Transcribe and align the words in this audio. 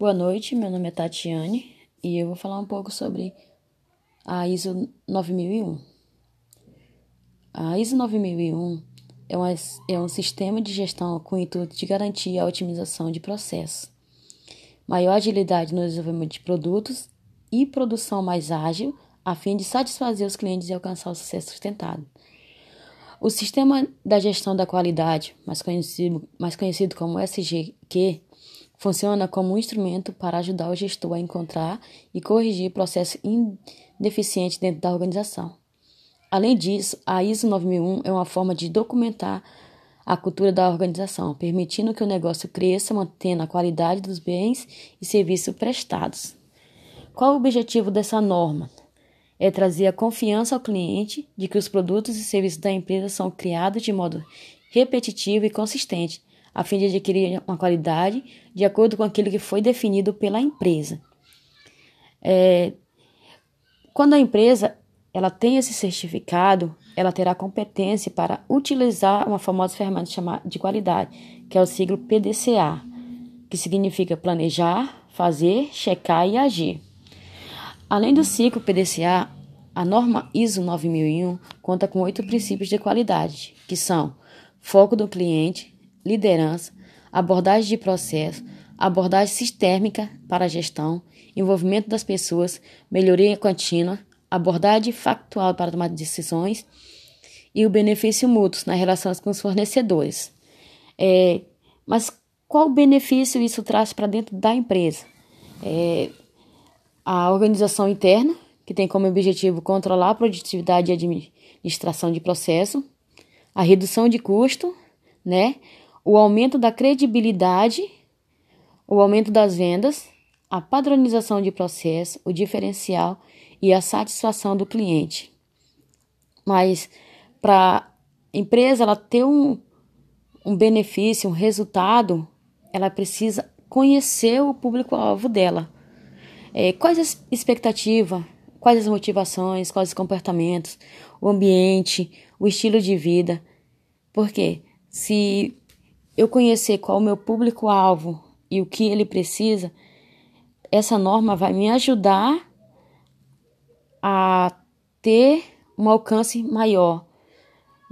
Boa 0.00 0.14
noite, 0.14 0.56
meu 0.56 0.70
nome 0.70 0.88
é 0.88 0.90
Tatiane 0.90 1.76
e 2.02 2.16
eu 2.16 2.28
vou 2.28 2.34
falar 2.34 2.58
um 2.58 2.64
pouco 2.64 2.90
sobre 2.90 3.34
a 4.24 4.48
ISO 4.48 4.88
9001. 5.06 5.78
A 7.52 7.78
ISO 7.78 7.98
9001 7.98 8.82
é, 9.28 9.34
é 9.92 10.00
um 10.00 10.08
sistema 10.08 10.58
de 10.62 10.72
gestão 10.72 11.20
com 11.20 11.36
o 11.36 11.38
intuito 11.38 11.76
de 11.76 11.84
garantir 11.84 12.38
a 12.38 12.46
otimização 12.46 13.12
de 13.12 13.20
processos, 13.20 13.92
maior 14.88 15.12
agilidade 15.12 15.74
no 15.74 15.82
desenvolvimento 15.82 16.32
de 16.32 16.40
produtos 16.40 17.10
e 17.52 17.66
produção 17.66 18.22
mais 18.22 18.50
ágil, 18.50 18.98
a 19.22 19.34
fim 19.34 19.54
de 19.54 19.64
satisfazer 19.64 20.26
os 20.26 20.34
clientes 20.34 20.70
e 20.70 20.72
alcançar 20.72 21.10
o 21.10 21.14
sucesso 21.14 21.50
sustentado. 21.50 22.06
O 23.20 23.28
sistema 23.28 23.86
da 24.02 24.18
gestão 24.18 24.56
da 24.56 24.64
qualidade, 24.64 25.36
mais 25.44 25.60
conhecido, 25.60 26.26
mais 26.38 26.56
conhecido 26.56 26.96
como 26.96 27.18
SGQ, 27.18 28.22
funciona 28.80 29.28
como 29.28 29.52
um 29.52 29.58
instrumento 29.58 30.10
para 30.10 30.38
ajudar 30.38 30.70
o 30.70 30.74
gestor 30.74 31.12
a 31.12 31.20
encontrar 31.20 31.78
e 32.14 32.20
corrigir 32.20 32.72
processos 32.72 33.20
ineficientes 33.22 34.56
dentro 34.56 34.80
da 34.80 34.90
organização. 34.90 35.54
Além 36.30 36.56
disso, 36.56 36.96
a 37.04 37.22
ISO 37.22 37.46
9001 37.46 38.00
é 38.04 38.10
uma 38.10 38.24
forma 38.24 38.54
de 38.54 38.70
documentar 38.70 39.44
a 40.06 40.16
cultura 40.16 40.50
da 40.50 40.66
organização, 40.66 41.34
permitindo 41.34 41.92
que 41.92 42.02
o 42.02 42.06
negócio 42.06 42.48
cresça, 42.48 42.94
mantendo 42.94 43.42
a 43.42 43.46
qualidade 43.46 44.00
dos 44.00 44.18
bens 44.18 44.66
e 45.00 45.04
serviços 45.04 45.54
prestados. 45.54 46.34
Qual 47.14 47.34
o 47.34 47.36
objetivo 47.36 47.90
dessa 47.90 48.18
norma? 48.18 48.70
É 49.38 49.50
trazer 49.50 49.88
a 49.88 49.92
confiança 49.92 50.54
ao 50.54 50.60
cliente 50.60 51.28
de 51.36 51.48
que 51.48 51.58
os 51.58 51.68
produtos 51.68 52.16
e 52.16 52.24
serviços 52.24 52.58
da 52.58 52.70
empresa 52.70 53.10
são 53.10 53.30
criados 53.30 53.82
de 53.82 53.92
modo 53.92 54.24
repetitivo 54.70 55.44
e 55.44 55.50
consistente, 55.50 56.22
a 56.54 56.64
fim 56.64 56.78
de 56.78 56.86
adquirir 56.86 57.42
uma 57.46 57.56
qualidade 57.56 58.22
de 58.54 58.64
acordo 58.64 58.96
com 58.96 59.02
aquilo 59.02 59.30
que 59.30 59.38
foi 59.38 59.60
definido 59.60 60.12
pela 60.12 60.40
empresa. 60.40 61.00
É, 62.22 62.72
quando 63.92 64.14
a 64.14 64.18
empresa 64.18 64.76
ela 65.12 65.30
tem 65.30 65.56
esse 65.56 65.72
certificado, 65.72 66.74
ela 66.96 67.12
terá 67.12 67.34
competência 67.34 68.10
para 68.10 68.44
utilizar 68.48 69.26
uma 69.28 69.38
famosa 69.38 69.76
ferramenta 69.76 70.10
chamada 70.10 70.42
de 70.48 70.58
qualidade, 70.58 71.44
que 71.48 71.58
é 71.58 71.60
o 71.60 71.66
siglo 71.66 71.98
PDCA, 71.98 72.80
que 73.48 73.56
significa 73.56 74.16
planejar, 74.16 75.04
fazer, 75.08 75.68
checar 75.72 76.28
e 76.28 76.36
agir. 76.36 76.80
Além 77.88 78.14
do 78.14 78.22
ciclo 78.22 78.60
PDCA, 78.60 79.28
a 79.74 79.84
norma 79.84 80.30
ISO 80.32 80.62
9001 80.62 81.38
conta 81.60 81.88
com 81.88 82.00
oito 82.02 82.24
princípios 82.24 82.68
de 82.68 82.78
qualidade, 82.78 83.54
que 83.66 83.76
são 83.76 84.14
foco 84.60 84.94
do 84.94 85.08
cliente, 85.08 85.74
liderança, 86.04 86.72
abordagem 87.12 87.68
de 87.68 87.76
processo, 87.76 88.44
abordagem 88.76 89.34
sistêmica 89.34 90.10
para 90.28 90.46
a 90.46 90.48
gestão, 90.48 91.02
envolvimento 91.36 91.88
das 91.88 92.04
pessoas, 92.04 92.60
melhoria 92.90 93.36
contínua, 93.36 93.98
abordagem 94.30 94.92
factual 94.92 95.54
para 95.54 95.70
tomar 95.70 95.88
decisões 95.88 96.64
e 97.54 97.66
o 97.66 97.70
benefício 97.70 98.28
mútuo 98.28 98.62
nas 98.66 98.78
relações 98.78 99.20
com 99.20 99.30
os 99.30 99.40
fornecedores. 99.40 100.32
É, 100.96 101.40
mas 101.86 102.12
qual 102.46 102.68
benefício 102.68 103.40
isso 103.40 103.62
traz 103.62 103.92
para 103.92 104.06
dentro 104.06 104.36
da 104.36 104.54
empresa? 104.54 105.04
É, 105.62 106.10
a 107.04 107.32
organização 107.32 107.88
interna, 107.88 108.34
que 108.64 108.72
tem 108.72 108.86
como 108.86 109.06
objetivo 109.06 109.60
controlar 109.60 110.10
a 110.10 110.14
produtividade 110.14 110.90
e 110.90 110.94
administração 110.94 112.12
de 112.12 112.20
processo, 112.20 112.84
a 113.54 113.62
redução 113.62 114.08
de 114.08 114.18
custo, 114.18 114.74
né? 115.24 115.56
O 116.04 116.16
aumento 116.16 116.58
da 116.58 116.72
credibilidade, 116.72 117.82
o 118.86 119.00
aumento 119.00 119.30
das 119.30 119.56
vendas, 119.56 120.08
a 120.48 120.60
padronização 120.60 121.40
de 121.40 121.52
processo, 121.52 122.20
o 122.24 122.32
diferencial 122.32 123.20
e 123.62 123.72
a 123.72 123.80
satisfação 123.80 124.56
do 124.56 124.66
cliente. 124.66 125.32
Mas 126.44 126.88
para 127.40 127.88
a 128.32 128.38
empresa 128.38 128.82
ela 128.82 128.96
ter 128.96 129.24
um, 129.24 129.58
um 130.44 130.56
benefício, 130.56 131.30
um 131.30 131.32
resultado, 131.32 132.26
ela 132.72 132.90
precisa 132.90 133.50
conhecer 133.68 134.42
o 134.42 134.52
público-alvo 134.52 135.28
dela. 135.28 135.70
É, 136.52 136.72
quais 136.72 136.98
as 136.98 137.24
expectativas, 137.30 138.24
quais 138.58 138.80
as 138.80 138.88
motivações, 138.88 139.70
quais 139.70 139.90
os 139.90 139.94
comportamentos, 139.94 140.78
o 141.20 141.28
ambiente, 141.28 142.10
o 142.38 142.48
estilo 142.48 142.80
de 142.80 142.96
vida. 142.96 143.42
Porque 144.12 144.62
se 144.88 145.56
eu 146.16 146.28
conhecer 146.28 146.78
qual 146.78 146.98
o 146.98 147.00
meu 147.00 147.16
público-alvo 147.16 148.22
e 148.50 148.60
o 148.60 148.66
que 148.66 148.84
ele 148.88 149.04
precisa, 149.04 149.72
essa 150.70 150.98
norma 150.98 151.34
vai 151.34 151.52
me 151.52 151.70
ajudar 151.70 152.48
a 154.02 154.52
ter 155.02 155.44
um 155.76 155.88
alcance 155.88 156.42
maior. 156.42 157.06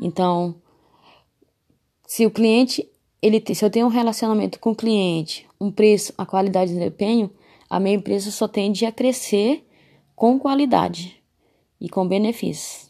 Então, 0.01 0.57
se 2.07 2.25
o 2.25 2.31
cliente, 2.31 2.89
ele, 3.21 3.43
se 3.55 3.65
eu 3.65 3.71
tenho 3.71 3.87
um 3.87 3.91
relacionamento 3.91 4.59
com 4.59 4.71
o 4.71 4.77
cliente, 4.77 5.47
um 5.61 5.71
preço, 5.71 6.13
a 6.17 6.25
qualidade 6.25 6.71
de 6.71 6.79
desempenho, 6.79 7.31
a 7.69 7.79
minha 7.79 7.97
empresa 7.97 8.31
só 8.31 8.49
tende 8.49 8.87
a 8.87 8.93
crescer 8.93 9.67
com 10.15 10.39
qualidade 10.39 11.23
e 11.81 11.89
com 11.89 12.07
benefícios. 12.07 12.88